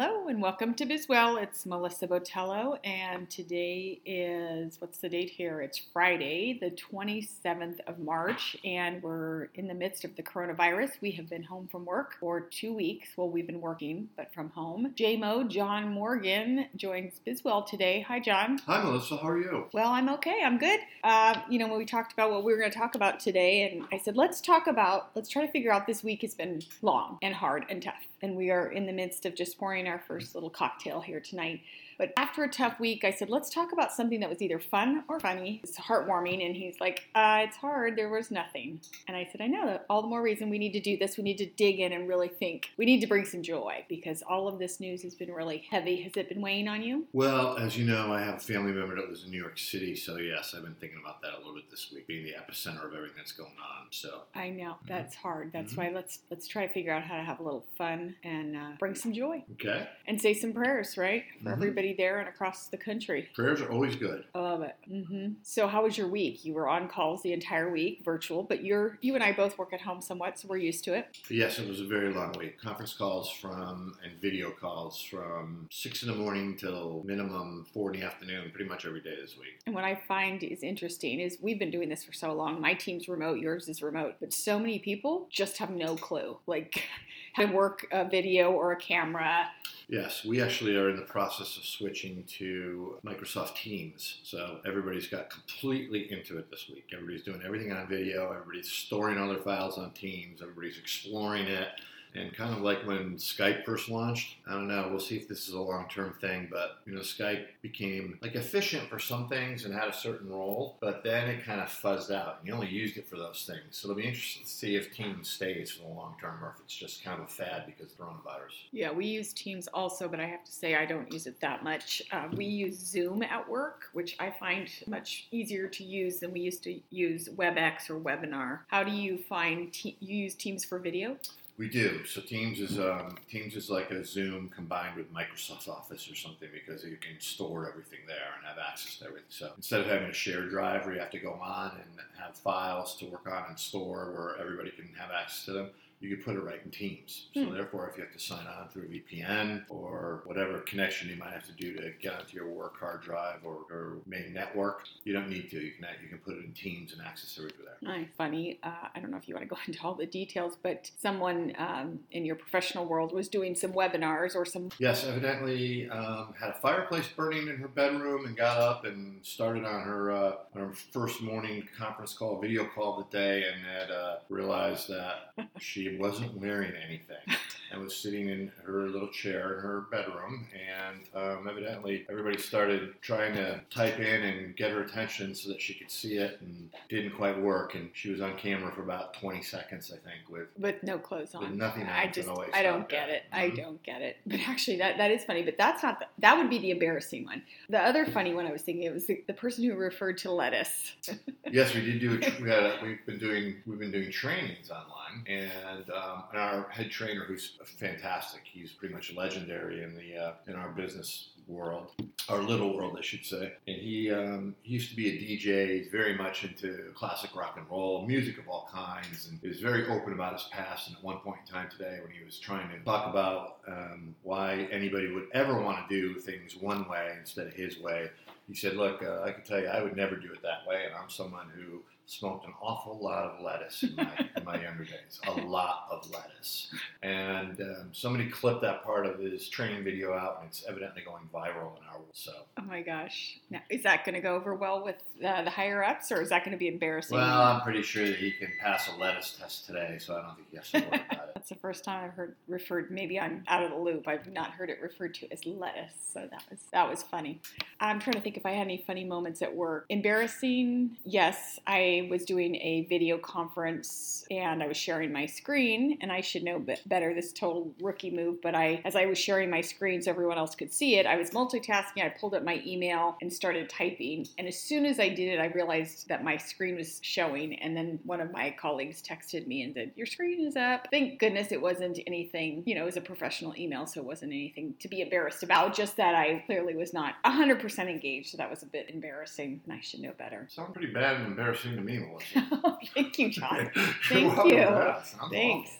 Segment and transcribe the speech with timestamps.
[0.00, 1.42] Hello and welcome to Bizwell.
[1.42, 5.60] It's Melissa Botello, and today is what's the date here?
[5.60, 10.90] It's Friday, the 27th of March, and we're in the midst of the coronavirus.
[11.00, 13.08] We have been home from work for two weeks.
[13.16, 14.94] Well, we've been working, but from home.
[14.96, 18.02] JMO, John Morgan, joins Bizwell today.
[18.02, 18.58] Hi, John.
[18.66, 19.16] Hi, Melissa.
[19.16, 19.66] How are you?
[19.72, 20.42] Well, I'm okay.
[20.44, 20.78] I'm good.
[21.02, 23.68] Uh, you know, when we talked about what we were going to talk about today,
[23.68, 26.62] and I said, let's talk about, let's try to figure out this week has been
[26.82, 28.04] long and hard and tough.
[28.22, 31.60] And we are in the midst of just pouring our first little cocktail here tonight.
[31.98, 35.02] But after a tough week, I said, let's talk about something that was either fun
[35.08, 35.60] or funny.
[35.64, 36.46] It's heartwarming.
[36.46, 37.96] And he's like, uh, it's hard.
[37.96, 38.80] There was nothing.
[39.08, 39.66] And I said, I know.
[39.66, 41.16] That all the more reason we need to do this.
[41.16, 42.70] We need to dig in and really think.
[42.76, 46.02] We need to bring some joy because all of this news has been really heavy.
[46.02, 47.06] Has it been weighing on you?
[47.12, 49.96] Well, as you know, I have a family member that lives in New York City.
[49.96, 52.86] So, yes, I've been thinking about that a little bit this week, being the epicenter
[52.86, 53.86] of everything that's going on.
[53.90, 54.76] So, I know.
[54.86, 55.50] That's hard.
[55.52, 55.82] That's mm-hmm.
[55.82, 58.70] why let's let's try to figure out how to have a little fun and uh,
[58.78, 59.42] bring some joy.
[59.54, 59.88] Okay.
[60.06, 61.24] And say some prayers, right?
[61.42, 61.52] For mm-hmm.
[61.52, 63.28] everybody there and across the country.
[63.34, 64.24] Prayers are always good.
[64.34, 64.76] I love it.
[64.90, 65.34] Mm-hmm.
[65.42, 66.44] So, how was your week?
[66.44, 69.72] You were on calls the entire week, virtual, but you're you and I both work
[69.72, 71.18] at home somewhat, so we're used to it.
[71.28, 72.60] Yes, it was a very long week.
[72.60, 78.00] Conference calls from and video calls from six in the morning till minimum four in
[78.00, 79.60] the afternoon, pretty much every day this week.
[79.66, 82.60] And what I find is interesting is we've been doing this for so long.
[82.60, 86.84] My team's remote, yours is remote, but so many people just have no clue, like
[87.32, 89.48] how to work a video or a camera
[89.90, 94.20] Yes, we actually are in the process of switching to Microsoft Teams.
[94.22, 96.90] So everybody's got completely into it this week.
[96.92, 101.68] Everybody's doing everything on video, everybody's storing all their files on Teams, everybody's exploring it.
[102.14, 105.48] And kind of like when Skype first launched, I don't know, we'll see if this
[105.48, 109.64] is a long term thing, but you know, Skype became like efficient for some things
[109.64, 112.38] and had a certain role, but then it kind of fuzzed out.
[112.38, 113.76] And you only used it for those things.
[113.76, 116.64] So it'll be interesting to see if Teams stays for the long term or if
[116.64, 118.54] it's just kind of a fad because of the coronavirus.
[118.72, 121.62] Yeah, we use Teams also, but I have to say I don't use it that
[121.62, 122.02] much.
[122.12, 126.40] Uh, we use Zoom at work, which I find much easier to use than we
[126.40, 128.60] used to use WebEx or Webinar.
[128.68, 131.16] How do you find te- you use Teams for video?
[131.58, 132.04] We do.
[132.04, 136.48] So Teams is um, Teams is like a Zoom combined with Microsoft Office or something
[136.52, 139.26] because you can store everything there and have access to everything.
[139.28, 142.36] So instead of having a shared drive where you have to go on and have
[142.36, 145.70] files to work on and store where everybody can have access to them,
[146.00, 147.26] you could put it right in Teams.
[147.34, 147.54] So hmm.
[147.54, 151.32] therefore, if you have to sign on through a VPN or whatever connection you might
[151.32, 155.12] have to do to get onto your work hard drive or, or main network, you
[155.12, 155.56] don't need to.
[155.56, 157.96] You can you can put it in Teams and access it everything there.
[157.96, 158.58] Nice, funny.
[158.62, 161.52] Uh, I don't know if you want to go into all the details, but someone
[161.58, 164.70] um, in your professional world was doing some webinars or some.
[164.78, 169.64] Yes, evidently um, had a fireplace burning in her bedroom and got up and started
[169.64, 173.64] on her uh, on her first morning conference call, video call of the day, and
[173.64, 177.16] had uh, realized that she wasn't wearing anything
[177.70, 180.46] and was sitting in her little chair in her bedroom.
[180.54, 185.60] And um, evidently, everybody started trying to type in and get her attention so that
[185.60, 187.74] she could see it, and didn't quite work.
[187.74, 191.34] And she was on camera for about 20 seconds, I think, with with no clothes
[191.34, 191.42] on.
[191.42, 191.90] With nothing on.
[191.90, 193.24] I just, I don't get it.
[193.32, 193.40] Mm-hmm.
[193.40, 194.16] I don't get it.
[194.26, 195.42] But actually, that that is funny.
[195.42, 197.42] But that's not the, that would be the embarrassing one.
[197.68, 200.30] The other funny one I was thinking it was the, the person who referred to
[200.30, 200.92] lettuce.
[201.50, 202.12] yes, we did do.
[202.14, 206.68] A, we had a, we've been doing we've been doing trainings online, and um, our
[206.70, 211.92] head trainer, who's fantastic, he's pretty much legendary in the uh, in our business world,
[212.28, 213.52] our little world, I should say.
[213.66, 215.78] And he um, he used to be a DJ.
[215.78, 219.60] He's very much into classic rock and roll, music of all kinds, and he was
[219.60, 220.88] very open about his past.
[220.88, 224.14] And at one point in time today, when he was trying to talk about um,
[224.22, 228.10] why anybody would ever want to do things one way instead of his way,
[228.46, 230.84] he said, "Look, uh, I can tell you, I would never do it that way,
[230.84, 234.08] and I'm someone who." smoked an awful lot of lettuce in my,
[234.48, 235.20] my younger days.
[235.26, 236.74] A lot of lettuce.
[237.02, 241.28] And um, somebody clipped that part of his training video out, and it's evidently going
[241.32, 242.08] viral in our world.
[242.12, 242.32] So.
[242.58, 243.38] Oh my gosh!
[243.50, 246.30] Now, is that going to go over well with uh, the higher ups, or is
[246.30, 247.16] that going to be embarrassing?
[247.16, 250.36] Well, I'm pretty sure that he can pass a lettuce test today, so I don't
[250.36, 251.34] think he has to worry about it.
[251.34, 252.90] That's the first time I've heard referred.
[252.90, 254.08] Maybe I'm out of the loop.
[254.08, 257.40] I've not heard it referred to as lettuce, so that was that was funny.
[257.80, 259.84] I'm trying to think if I had any funny moments at work.
[259.88, 260.96] Embarrassing?
[261.04, 266.20] Yes, I was doing a video conference and I was sharing my screen, and I
[266.20, 270.02] should know better this total rookie move, but I, as I was sharing my screen
[270.02, 272.04] so everyone else could see it, I was multitasking.
[272.04, 275.40] I pulled up my email and started typing, and as soon as I did it,
[275.40, 279.62] I realized that my screen was showing, and then one of my colleagues texted me
[279.62, 282.96] and said, "Your screen is up." Thank goodness it wasn't anything, you know, it was
[282.96, 285.74] a professional email, so it wasn't anything to be embarrassed about.
[285.74, 289.72] Just that I clearly was not 100% engaged, so that was a bit embarrassing, and
[289.72, 290.46] I should know better.
[290.50, 292.78] Sounds pretty bad and embarrassing to me, Melissa.
[292.94, 293.70] Thank you, John.
[294.08, 294.94] Thank you.
[295.30, 295.70] Thanks.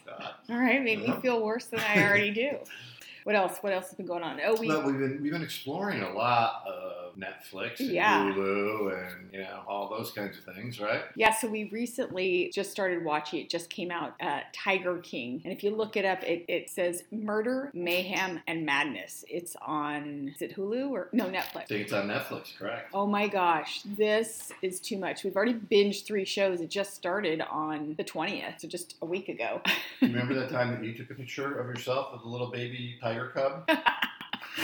[0.50, 2.58] All right, made me feel worse than I already do.
[3.24, 3.58] What else?
[3.60, 4.40] What else has been going on?
[4.42, 8.32] Oh, we we've been we've been exploring a lot of Netflix and Yeah.
[8.32, 11.02] Hulu and you know all those kinds of things, right?
[11.16, 13.40] Yeah, so we recently just started watching.
[13.40, 16.70] It just came out, uh, Tiger King, and if you look it up, it, it
[16.70, 19.24] says Murder, Mayhem, and Madness.
[19.28, 21.62] It's on is it Hulu or no Netflix?
[21.62, 22.90] I think it's on Netflix, correct?
[22.94, 25.24] Oh my gosh, this is too much.
[25.24, 26.60] We've already binged three shows.
[26.60, 29.60] It just started on the twentieth, so just a week ago.
[30.00, 33.28] Remember that time that you took a picture of yourself with a little baby tiger
[33.34, 33.68] cub?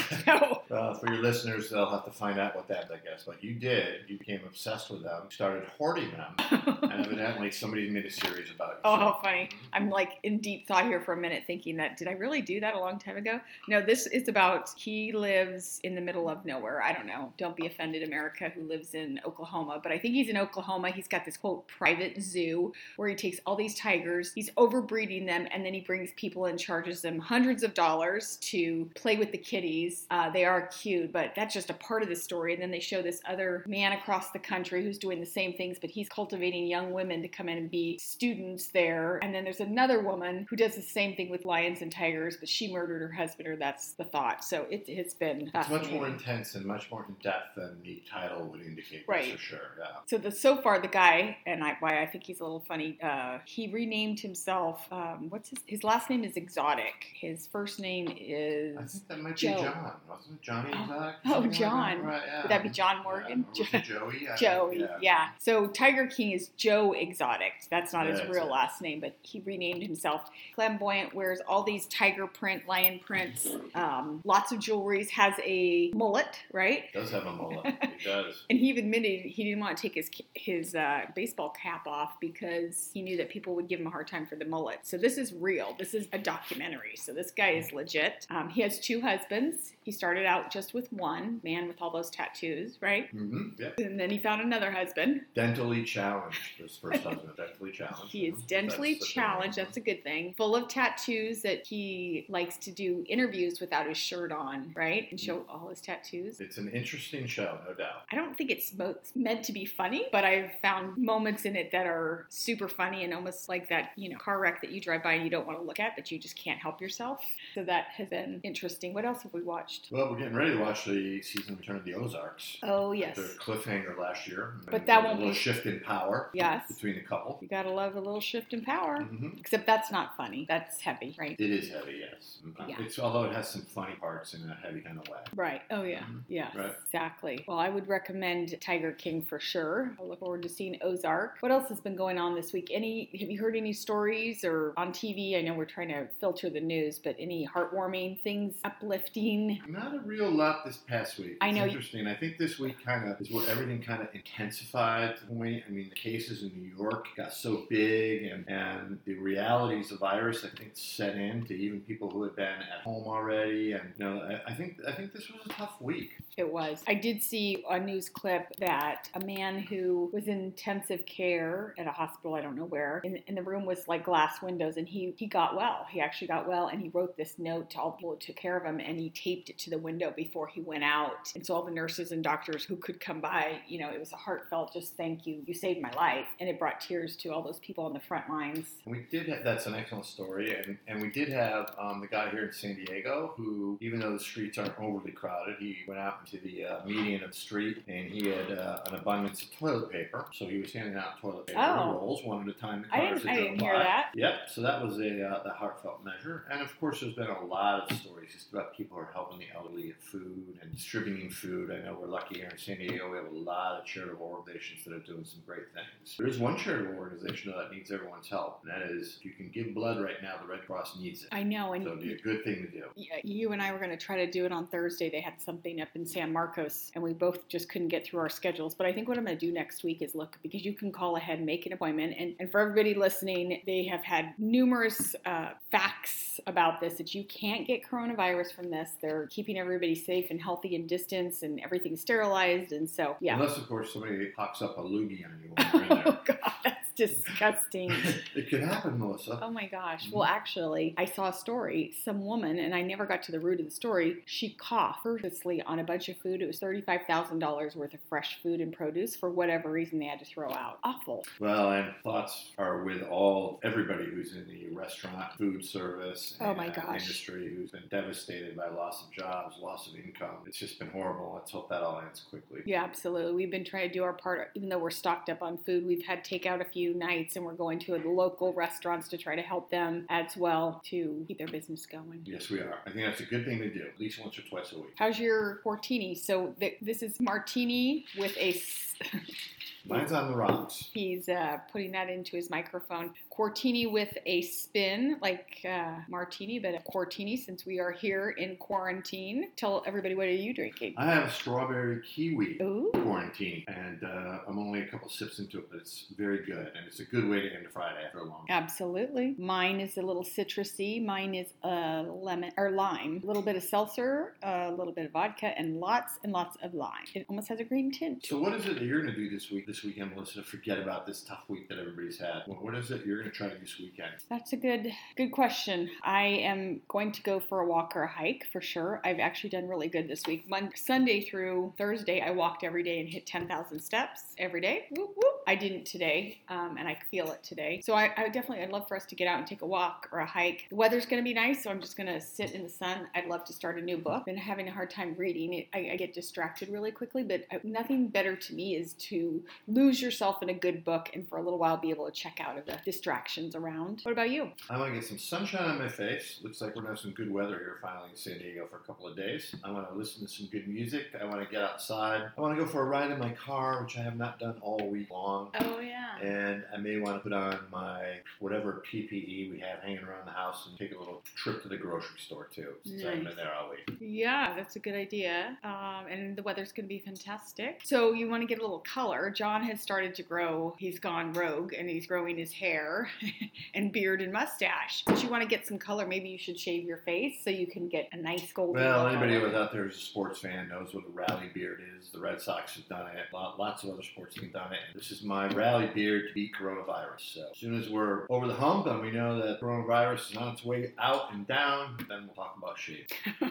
[0.27, 0.63] no.
[0.71, 3.25] Uh, for your listeners, they'll have to find out what that, I guess.
[3.27, 4.03] But you did.
[4.09, 5.23] You became obsessed with them.
[5.31, 6.35] Started hoarding them,
[6.83, 8.81] and evidently somebody made a series about you.
[8.85, 9.51] Oh, how funny.
[9.73, 12.61] I'm like in deep thought here for a minute thinking that did I really do
[12.61, 13.41] that a long time ago?
[13.69, 16.83] No, this is about he lives in the middle of nowhere.
[16.83, 17.33] I don't know.
[17.39, 19.81] Don't be offended, America, who lives in Oklahoma.
[19.83, 20.91] But I think he's in Oklahoma.
[20.91, 25.47] He's got this quote private zoo where he takes all these tigers, he's overbreeding them,
[25.53, 29.39] and then he brings people and charges them hundreds of dollars to play with the
[29.39, 29.84] kitties.
[30.11, 32.55] Uh, they are cute, but that's just a part of the story.
[32.55, 35.79] And then they show this other man across the country who's doing the same things,
[35.81, 39.19] but he's cultivating young women to come in and be students there.
[39.23, 42.49] And then there's another woman who does the same thing with lions and tigers, but
[42.49, 44.45] she murdered her husband, or that's the thought.
[44.45, 48.03] So it, it's been It's much more intense and much more in depth than the
[48.11, 49.05] title would indicate.
[49.09, 49.33] Right.
[49.33, 49.59] For sure.
[49.79, 49.87] Yeah.
[50.07, 52.99] So the so far the guy and I why I think he's a little funny.
[53.03, 54.87] Uh, he renamed himself.
[54.91, 57.07] Um, what's his his last name is Exotic.
[57.15, 58.77] His first name is.
[58.77, 59.57] I think that might Joe.
[59.57, 60.43] be John, wasn't it?
[60.43, 60.83] Johnny Oh.
[60.83, 61.15] Exotic?
[61.25, 61.59] Oh, Something like that?
[61.59, 62.03] John.
[62.03, 62.43] Right, yeah.
[62.43, 63.47] Would that be John Morgan?
[63.55, 63.81] Yeah.
[63.81, 64.29] Joey?
[64.29, 65.29] I Joey, think, yeah.
[65.39, 67.53] So Tiger King is Joe Exotic.
[67.71, 68.51] That's not his real it.
[68.51, 70.31] last name, but he renamed himself.
[70.55, 76.39] Flamboyant wears all these tiger print, lion prints, um, lots of jewelries, has a mullet,
[76.53, 76.85] right?
[76.93, 77.75] Does have a mullet.
[77.99, 78.45] he does.
[78.51, 82.91] And he admitted he didn't want to take his his uh, baseball cap off because
[82.93, 84.81] he knew that people would give him a hard time for the mullet.
[84.83, 85.75] So this is real.
[85.79, 86.97] This is a documentary.
[86.97, 88.27] So this guy is legit.
[88.31, 91.91] Um, he has two husbands is he started out just with one man with all
[91.91, 93.15] those tattoos, right?
[93.15, 93.85] Mm-hmm, Yeah.
[93.85, 95.23] And then he found another husband.
[95.37, 96.39] Dentally challenged.
[96.57, 98.11] His first husband, dentally challenged.
[98.11, 98.47] He is Mhm.
[98.49, 99.59] dentally That's challenged.
[99.59, 100.33] That's a good thing.
[100.39, 105.07] Full of tattoos that he likes to do interviews without his shirt on, right?
[105.11, 106.41] And show all his tattoos.
[106.41, 108.05] It's an interesting show, no doubt.
[108.11, 108.73] I don't think it's
[109.15, 113.13] meant to be funny, but I've found moments in it that are super funny and
[113.13, 115.59] almost like that, you know, car wreck that you drive by and you don't want
[115.59, 117.23] to look at, but you just can't help yourself.
[117.55, 118.95] So that has been interesting.
[118.95, 119.74] What else have we watched?
[119.91, 122.59] Well, we're getting ready to watch the season return of the Ozarks.
[122.63, 123.17] Oh, yes.
[123.17, 124.55] The cliffhanger last year.
[124.71, 126.69] But that won't a little be- shift in power Yes.
[126.69, 127.39] between the couple.
[127.41, 129.03] You gotta love a little shift in power.
[129.03, 130.47] hmm Except that's not funny.
[130.49, 131.37] That's heavy, right?
[131.39, 132.39] It is heavy, yes.
[132.69, 132.77] Yeah.
[132.81, 135.19] It's although it has some funny parts in a heavy kind of way.
[135.35, 135.63] Right.
[135.71, 136.01] Oh, yeah.
[136.05, 136.23] Mhm.
[136.29, 136.51] Yeah.
[136.57, 136.73] Right.
[136.87, 137.45] Exactly.
[137.47, 139.93] Well, I would recommend Tiger King for sure.
[140.01, 141.37] I look forward to seeing Ozark.
[141.41, 142.71] What else has been going on this week?
[142.73, 143.11] Any?
[143.21, 145.37] Have you heard any stories or on TV?
[145.37, 149.61] I know we're trying to filter the news, but any heartwarming things, uplifting?
[149.69, 151.39] Not a real lot this past week.
[151.41, 152.07] I know Interesting.
[152.07, 155.17] I think this week kind of is where everything kind of intensified.
[155.17, 155.65] to the point.
[155.67, 160.01] I mean, the cases in New York got so big, and, and the realities of
[160.01, 163.73] virus, I think, set in to even people who had been at home already.
[163.73, 166.13] And you know, I, I think I think this was a tough week.
[166.37, 166.83] It was.
[166.87, 171.87] I did see a news clip that a man who was in intensive care at
[171.87, 174.89] a hospital, I don't know where, and, and the room was like glass windows, and
[174.89, 175.87] he, he got well.
[175.91, 178.37] He actually got well, and he wrote this note to all the people who took
[178.37, 181.31] care of him, and he taped it to the window before he went out.
[181.35, 184.13] And so all the nurses and doctors who could come by, you know, it was
[184.13, 185.43] a heartfelt just thank you.
[185.47, 186.27] You saved my life.
[186.41, 188.67] And it brought tears to all those people on the front lines.
[188.87, 192.31] We did have, that's an excellent story, and, and we did have um, the guy
[192.31, 196.19] here in San Diego who, even though the streets aren't overly crowded, he went out
[196.25, 199.91] into the uh, median of the street and he had uh, an abundance of toilet
[199.91, 200.27] paper.
[200.33, 201.93] So he was handing out toilet paper Oh.
[201.95, 202.85] rolls one at a time.
[202.85, 203.79] to I didn't, I didn't hear by.
[203.81, 204.07] that.
[204.15, 204.35] Yep.
[204.53, 207.91] So that was a uh, the heartfelt measure, and of course, there's been a lot
[207.91, 211.71] of stories just about people who are helping the elderly get food and distributing food.
[211.71, 214.85] I know we're lucky here in San Diego; we have a lot of charitable organizations
[214.85, 216.17] that are doing some great things.
[216.19, 219.33] There is one charitable organization though, that needs everyone's help, and that is if you
[219.33, 221.29] can give blood right now, the Red Cross needs it.
[221.33, 221.73] I know.
[221.73, 222.85] And So it'd be a good thing to do.
[222.97, 225.11] Yeah, you and I were going to try to do it on Thursday.
[225.11, 228.29] They had something up in San Marcos, and we both just couldn't get through our
[228.29, 228.75] schedules.
[228.75, 230.93] But I think what I'm going to do next week is look because you can
[230.93, 232.15] call ahead and make an appointment.
[232.19, 237.25] And, and for everybody listening, they have had numerous uh, facts about this that you
[237.25, 238.93] can't get coronavirus from this.
[239.01, 242.73] They're keeping everybody safe and healthy and distance, and everything sterilized.
[242.73, 243.35] And so, yeah.
[243.35, 246.03] Unless, of course, somebody pops up a loogie on you when you're in there.
[246.07, 246.74] Oh God,
[247.15, 247.93] disgusting.
[248.35, 249.39] it could happen, Melissa.
[249.43, 250.07] Oh my gosh.
[250.07, 250.17] Mm-hmm.
[250.17, 251.93] Well, actually, I saw a story.
[252.05, 255.63] Some woman, and I never got to the root of the story, she coughed purposely
[255.63, 256.41] on a bunch of food.
[256.43, 260.25] It was $35,000 worth of fresh food and produce for whatever reason they had to
[260.25, 260.79] throw out.
[260.85, 261.25] Awful.
[261.41, 266.67] Well, and thoughts are with all everybody who's in the restaurant, food service, Oh my
[266.67, 267.03] and gosh.
[267.03, 270.37] industry who's been devastated by loss of jobs, loss of income.
[270.47, 271.33] It's just been horrible.
[271.35, 272.61] Let's hope that all ends quickly.
[272.67, 273.35] Yeah, absolutely.
[273.35, 275.87] We've been trying to do our part, even though we're stocked up on food.
[275.87, 279.35] We've had takeout a few nights, and we're going to the local restaurants to try
[279.37, 282.21] to help them as well to keep their business going.
[282.27, 282.81] Yes, we are.
[282.87, 284.93] I think that's a good thing to do, at least once or twice a week.
[284.97, 286.19] How's your quartini?
[286.19, 288.61] So th- this is martini with a.
[289.87, 290.89] Mine's on the rocks.
[290.95, 293.11] He's uh, putting that into his microphone.
[293.31, 298.57] Quartini with a spin, like uh, martini, but a quartini since we are here in
[298.57, 299.51] quarantine.
[299.57, 300.95] Tell everybody what are you drinking?
[300.97, 302.91] I have a strawberry kiwi Ooh.
[302.95, 306.87] quarantine, and uh, I'm only a couple sips into it, but it's very good, and
[306.87, 308.47] it's a good way to end a Friday after a long.
[308.49, 309.35] Absolutely.
[309.37, 311.05] Mine is a little citrusy.
[311.05, 313.21] Mine is a lemon or lime.
[313.23, 316.73] A little bit of seltzer, a little bit of vodka, and lots and lots of
[316.73, 317.05] lime.
[317.15, 318.25] It almost has a green tint.
[318.25, 320.43] So, what is it that you're going to do this week, this weekend, Melissa, to
[320.43, 322.43] forget about this tough week that everybody's had?
[322.47, 324.13] What is it you're going to try to do this weekend?
[324.29, 325.91] That's a good good question.
[326.03, 329.01] I am going to go for a walk or a hike for sure.
[329.05, 330.49] I've actually done really good this week.
[330.49, 334.87] Monday, Sunday through Thursday, I walked every day and hit 10,000 steps every day.
[334.91, 335.35] Whoop, whoop.
[335.47, 337.81] I didn't today, um, and I feel it today.
[337.85, 340.09] So I, I definitely, I'd love for us to get out and take a walk
[340.13, 340.67] or a hike.
[340.71, 343.07] The weather's going to be nice, so I'm just going to sit in the sun.
[343.15, 344.27] I'd love to start a new book.
[344.27, 345.67] Been having a hard time reading.
[345.75, 350.01] I, I get distracted really quickly, but uh, nothing better to me is to lose
[350.01, 352.59] yourself in a good book and for a little while be able to check out
[352.59, 354.01] of the distractions around.
[354.03, 354.51] What about you?
[354.71, 356.41] I want to get some sunshine on my face.
[356.43, 358.77] Looks like we're going to have some good weather here finally in San Diego for
[358.77, 359.55] a couple of days.
[359.65, 361.07] I want to listen to some good music.
[361.21, 362.23] I want to get outside.
[362.37, 364.57] I want to go for a ride in my car, which I have not done
[364.61, 365.51] all week long.
[365.61, 366.19] Oh yeah.
[366.21, 370.33] And I may want to put on my whatever PPE we have hanging around the
[370.33, 373.37] house and take a little trip to the grocery store too, since I haven't been
[373.37, 373.97] there all week.
[374.01, 375.59] Yeah, that's a good idea.
[375.65, 377.81] Um, and the weather's going to be fantastic.
[377.85, 379.31] So you want to get a little color.
[379.31, 380.75] John has started to grow.
[380.79, 383.09] He's gone rogue and he's growing his hair
[383.75, 385.03] and beard and mustache.
[385.07, 386.07] But you want to get some color.
[386.07, 388.83] Maybe you should shave your face so you can get a nice golden.
[388.83, 389.11] Well, color.
[389.11, 392.11] anybody who's out there who's a sports fan knows what a rally beard is.
[392.11, 393.27] The Red Sox have done it.
[393.33, 394.81] Lots of other sports have done it.
[394.95, 397.35] This is my rally beard to beat coronavirus.
[397.35, 400.55] So as soon as we're over the hump and we know that coronavirus is on
[400.55, 403.07] its way out and down, then we'll talk about shave.
[403.43, 403.51] oh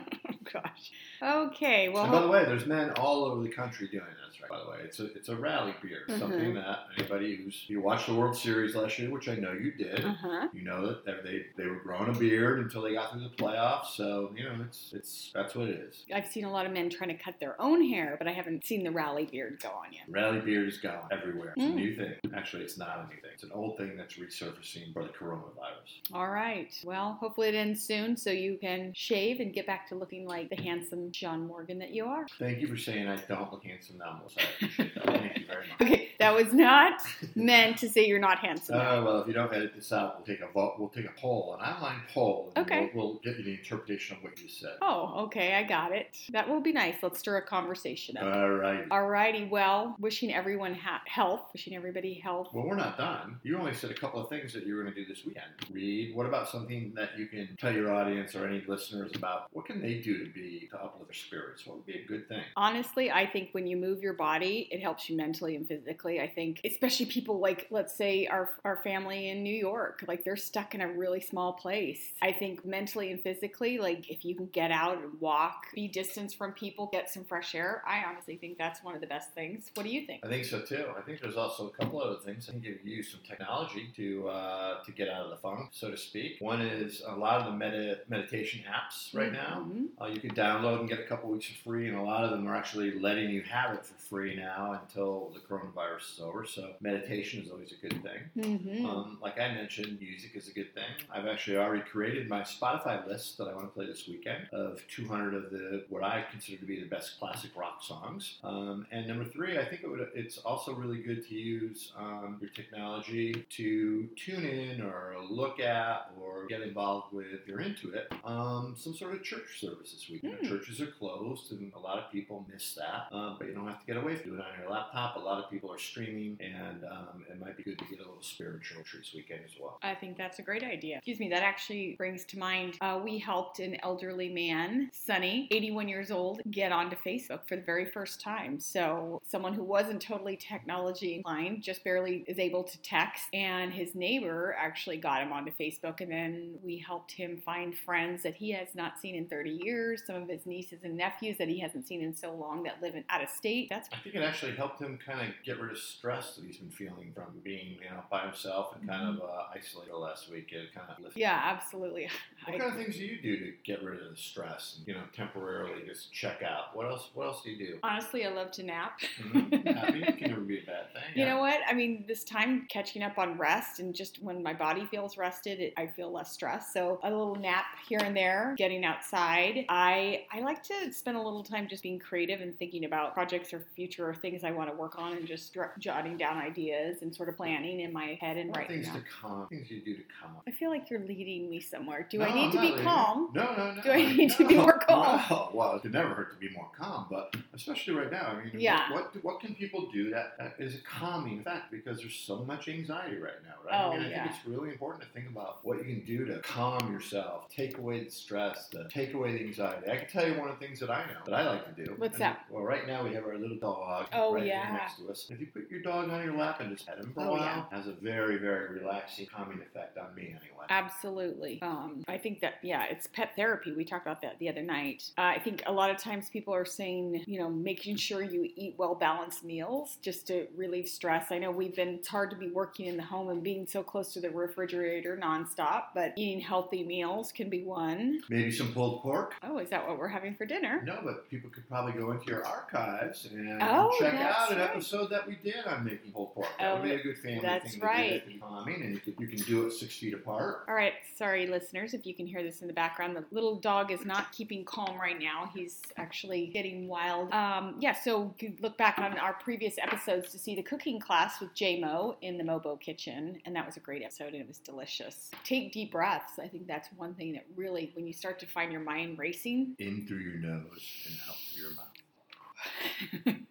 [0.52, 0.92] gosh.
[1.24, 1.90] Okay.
[1.90, 2.04] Well.
[2.04, 4.42] and by the way, there's men all over the country doing this.
[4.42, 4.50] Right?
[4.50, 6.20] By the way, it's a it's a rally beard, Mhm.
[6.20, 9.72] something that anybody who's you watched the World Series last year, which I know you
[9.72, 10.04] did.
[10.04, 10.48] uh huh.
[10.54, 13.30] You know that they- they they were growing a beard until they got through the
[13.30, 13.86] playoffs.
[13.96, 16.04] So you know it's it's that's what it is.
[16.14, 18.66] I've seen a lot of men trying to cut their own hair, but I haven't
[18.66, 20.04] seen the rally beard go on yet.
[20.10, 21.54] Rally beard is gone everywhere.
[21.56, 21.72] It's Mm.
[21.72, 22.14] a new thing.
[22.36, 23.32] Actually, it's not a new thing.
[23.34, 26.02] It's an old thing that's resurfacing for the coronavirus.
[26.14, 26.74] All right.
[26.84, 30.50] Well, hopefully it ends soon so you can shave and get back to looking like
[30.50, 32.26] the handsome John Morgan that you are.
[32.40, 34.40] Thank you for saying I don't look handsome now, Melissa.
[34.42, 35.06] I appreciate that.
[35.06, 35.82] Thank you very much.
[35.82, 37.02] Okay, that was not
[37.36, 38.76] meant to say you're not handsome.
[38.76, 40.76] Uh, well, if you don't edit this out, we'll take a vote.
[40.80, 42.92] We'll take a poll, an online poll, and Okay.
[42.94, 44.74] we'll, we'll get you the interpretation of what you said.
[44.82, 46.18] oh, okay, I got it.
[46.32, 46.96] That will be nice.
[47.02, 48.36] Let's stir a conversation up.
[48.36, 48.86] All right.
[48.92, 49.46] All righty.
[49.46, 52.48] well, wishing everyone ha- health, wishing everybody health.
[52.54, 53.40] Well, we're not done.
[53.44, 55.46] You only said a couple of things that you were going to do this weekend.
[55.72, 56.16] Read.
[56.16, 59.48] What about something that you can tell your audience or any listeners about?
[59.52, 61.66] What can they do to be to uplift their spirits?
[61.66, 62.42] What would be a good thing?
[62.56, 66.13] Honestly, I think when you move your body, it helps you mentally and physically.
[66.22, 70.36] I think, especially people like, let's say, our, our family in New York, like they're
[70.36, 72.14] stuck in a really small place.
[72.22, 76.34] I think mentally and physically, like if you can get out and walk, be distance
[76.34, 79.72] from people, get some fresh air, I honestly think that's one of the best things.
[79.74, 80.26] What do you think?
[80.26, 80.86] I think so too.
[80.98, 82.50] I think there's also a couple other things.
[82.50, 85.92] I think you use some technology to uh, to get out of the funk, so
[85.92, 86.38] to speak.
[86.40, 89.68] One is a lot of the meditation apps right now.
[89.70, 89.88] Mhm.
[90.02, 92.32] Uh, you can download and get a couple weeks for free, and a lot of
[92.32, 96.46] them are actually letting you have it for free now until the coronavirus is over.
[96.46, 98.20] So meditation is always a good thing.
[98.38, 98.86] Mhm.
[98.86, 100.84] Um, like I mentioned, music is a good thing.
[101.12, 104.82] I've actually already created my Spotify list that I want to play this weekend of
[104.88, 108.40] 200 of the what I consider to be the best classic rock songs.
[108.44, 112.38] Um, and number three, I think it would, it's also really good to use um,
[112.42, 117.92] your technology to tune in or look at or get involved with, if you're into
[117.94, 120.24] it, um, some sort of church service this week.
[120.24, 120.48] You know, Hmm.
[120.48, 123.08] churches are closed, and a lot of people miss that.
[123.12, 124.34] Um, but you don't have to get away from.
[124.40, 125.16] It on your laptop.
[125.16, 128.02] A lot of people are streaming, and um, it might be good to get a
[128.02, 129.78] little spiritual this weekend as well.
[129.84, 130.98] I think that's a great idea.
[130.98, 135.88] Excuse me, that actually brings to mind uh, we helped an elderly man, Sonny, 81
[135.88, 138.60] years old, get onto Facebook for the very first time.
[138.60, 143.94] So, someone who wasn't totally technology inclined, just barely is able to text, and his
[143.94, 148.52] neighbor actually got him onto Facebook, and then we helped him find friends that he
[148.52, 151.88] has not seen in 30 years, some of his nieces and nephews that he hasn't
[151.88, 153.68] seen in so long that live in out of state.
[153.70, 156.58] That's I think it actually helped him kind of get rid of stress that he's
[156.58, 160.52] been feeling from being, you know, by himself and kind of uh, isolated last week.
[160.52, 161.20] It kind of lifted.
[161.20, 162.10] yeah, absolutely.
[162.46, 164.94] What kind of things do you do to get rid of the stress and you
[164.96, 166.76] know temporarily just check out?
[166.76, 167.10] What else?
[167.14, 167.80] What else do you do?
[167.84, 169.00] Honestly, I love to nap.
[169.22, 169.64] Mm-hmm.
[169.64, 171.04] Napping can never be a bad thing.
[171.16, 171.30] You yeah.
[171.30, 171.62] know what?
[171.70, 175.62] I mean, this time catching up on rest and just when my body feels rested,
[175.62, 176.74] it, I feel less stressed.
[176.74, 179.66] So a little nap here and there, getting outside.
[179.70, 183.54] I I like to spend a little time just being creative and thinking about projects
[183.54, 187.14] or future or things I want to work on and just jotting down ideas and
[187.16, 189.48] sort of planning in my head and What writing things to calm?
[189.48, 190.32] Things you do to calm.
[190.48, 192.08] I feel like you're leading me somewhere.
[192.10, 192.84] Do No, I need I'm to be leaving.
[192.84, 193.30] calm?
[193.34, 193.82] No, no, no.
[193.82, 195.22] Do I need to be more calm?
[195.30, 198.28] Well, well, it could never hurt to be more calm, but especially right now.
[198.28, 198.92] I mean, Yeah.
[198.94, 202.68] what what can people do that, that is a calming effect because there's so much
[202.68, 203.80] anxiety right now, right?
[203.86, 204.24] Oh, I mean, I yeah.
[204.24, 207.78] think it's really important to think about what you can do to calm yourself, take
[207.78, 209.90] away the stress, to take away the anxiety.
[209.90, 211.86] I can tell you one of the things that I know that I like to
[211.86, 211.94] do.
[211.98, 212.46] What's And, that?
[212.50, 214.72] Well, right now we have our little dog Oh, right yeah.
[214.74, 215.28] next to us.
[215.30, 217.32] If you put your dog on your lap and just pet him for a Oh,
[217.32, 217.66] while, yeah.
[217.78, 220.66] has a very, very relaxing, calming effect on me anyway.
[220.70, 221.62] Absolutely.
[221.62, 223.72] Um, I think that, yeah, it's pet therapy.
[223.74, 225.04] We talked about that the other night.
[225.18, 228.50] Uh, I think a lot of times people are saying, you know, making sure you
[228.56, 231.32] eat well balanced meals just to relieve stress.
[231.32, 233.84] I know we've been, it's hard to be working in the home and being so
[233.84, 238.22] close to the refrigerator nonstop, but eating healthy meals can be one.
[238.30, 239.36] Maybe some pulled pork.
[239.44, 240.82] Oh, is that what we're having for dinner?
[240.86, 244.70] No, but people could probably go into your archives and Oh, check out an right.
[244.70, 246.48] episode that we did on making pulled pork.
[246.60, 248.28] That Oh, would be a good family that's thing to right.
[248.30, 248.40] do.
[248.40, 250.64] Calming, and you, could, you can do it six feet apart.
[250.68, 253.16] All right, sorry, listeners, if you can hear this in the background.
[253.16, 255.50] The little dog is not keeping calm right now.
[255.54, 257.32] He's actually getting wild.
[257.34, 261.40] Um, yeah, so you look back on our previous episodes to see the cooking class
[261.42, 264.60] with JMO in the Mobo kitchen, and that was a great episode, and it was
[264.60, 265.32] delicious.
[265.44, 266.40] Take deep breaths.
[266.42, 269.76] I think that's one thing that really, when you start to find your mind racing,
[269.80, 271.86] In through your nose and out through your mouth.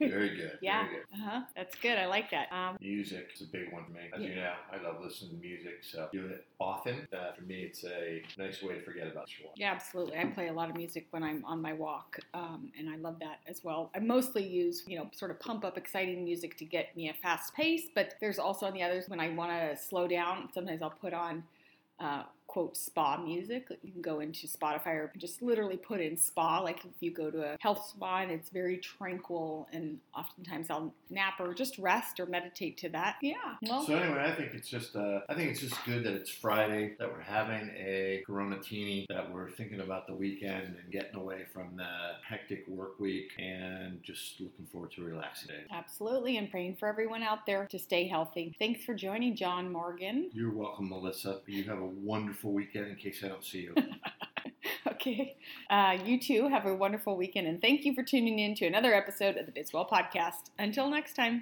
[0.00, 0.52] Very good.
[0.61, 1.04] yeah, Very good.
[1.14, 1.99] uh huh, that's good.
[1.99, 2.52] I like that.
[2.52, 4.00] Um, Music is a big one for me.
[4.14, 7.07] As you know, I love listening to music, so do it often.
[7.12, 9.52] Uh, for me, it's a nice way to forget about school.
[9.57, 10.19] Yeah, absolutely.
[10.19, 13.19] I play a lot of music when I'm on my walk, um, and I love
[13.21, 13.90] that as well.
[13.95, 17.14] I mostly use, you know, sort of pump up exciting music to get me a
[17.14, 20.83] fast pace, but there's also on the others when I want to slow down, sometimes
[20.83, 21.44] I'll put on,
[22.01, 23.68] uh, quote, spa music.
[23.83, 27.31] You can go into Spotify or just literally put in spa, like if you go
[27.31, 32.20] to a health spa and it's very tranquil, and oftentimes I'll nap or just rest
[32.20, 33.16] or meditate to that.
[33.22, 33.35] Yeah.
[33.62, 36.31] Well, So anyway, I think it's just uh, I think it's just good that it's
[36.31, 41.16] Friday that we're having a Corona Teeny that we're thinking about the weekend and getting
[41.16, 41.88] away from the
[42.28, 45.62] hectic work week and just looking forward to relaxing day.
[45.70, 46.37] absolutely.
[46.37, 48.55] And praying for everyone out there to stay healthy.
[48.59, 50.31] Thanks for joining, John Morgan.
[50.35, 51.40] You're welcome, Melissa.
[51.46, 51.87] You have a
[52.42, 52.88] wonderful weekend.
[52.88, 53.74] In case I don't see you.
[54.87, 55.37] Okay.
[55.68, 58.94] Uh, you too have a wonderful weekend, and thank you for tuning in to another
[58.94, 60.50] episode of the Bizwell Podcast.
[60.59, 61.40] Until next time.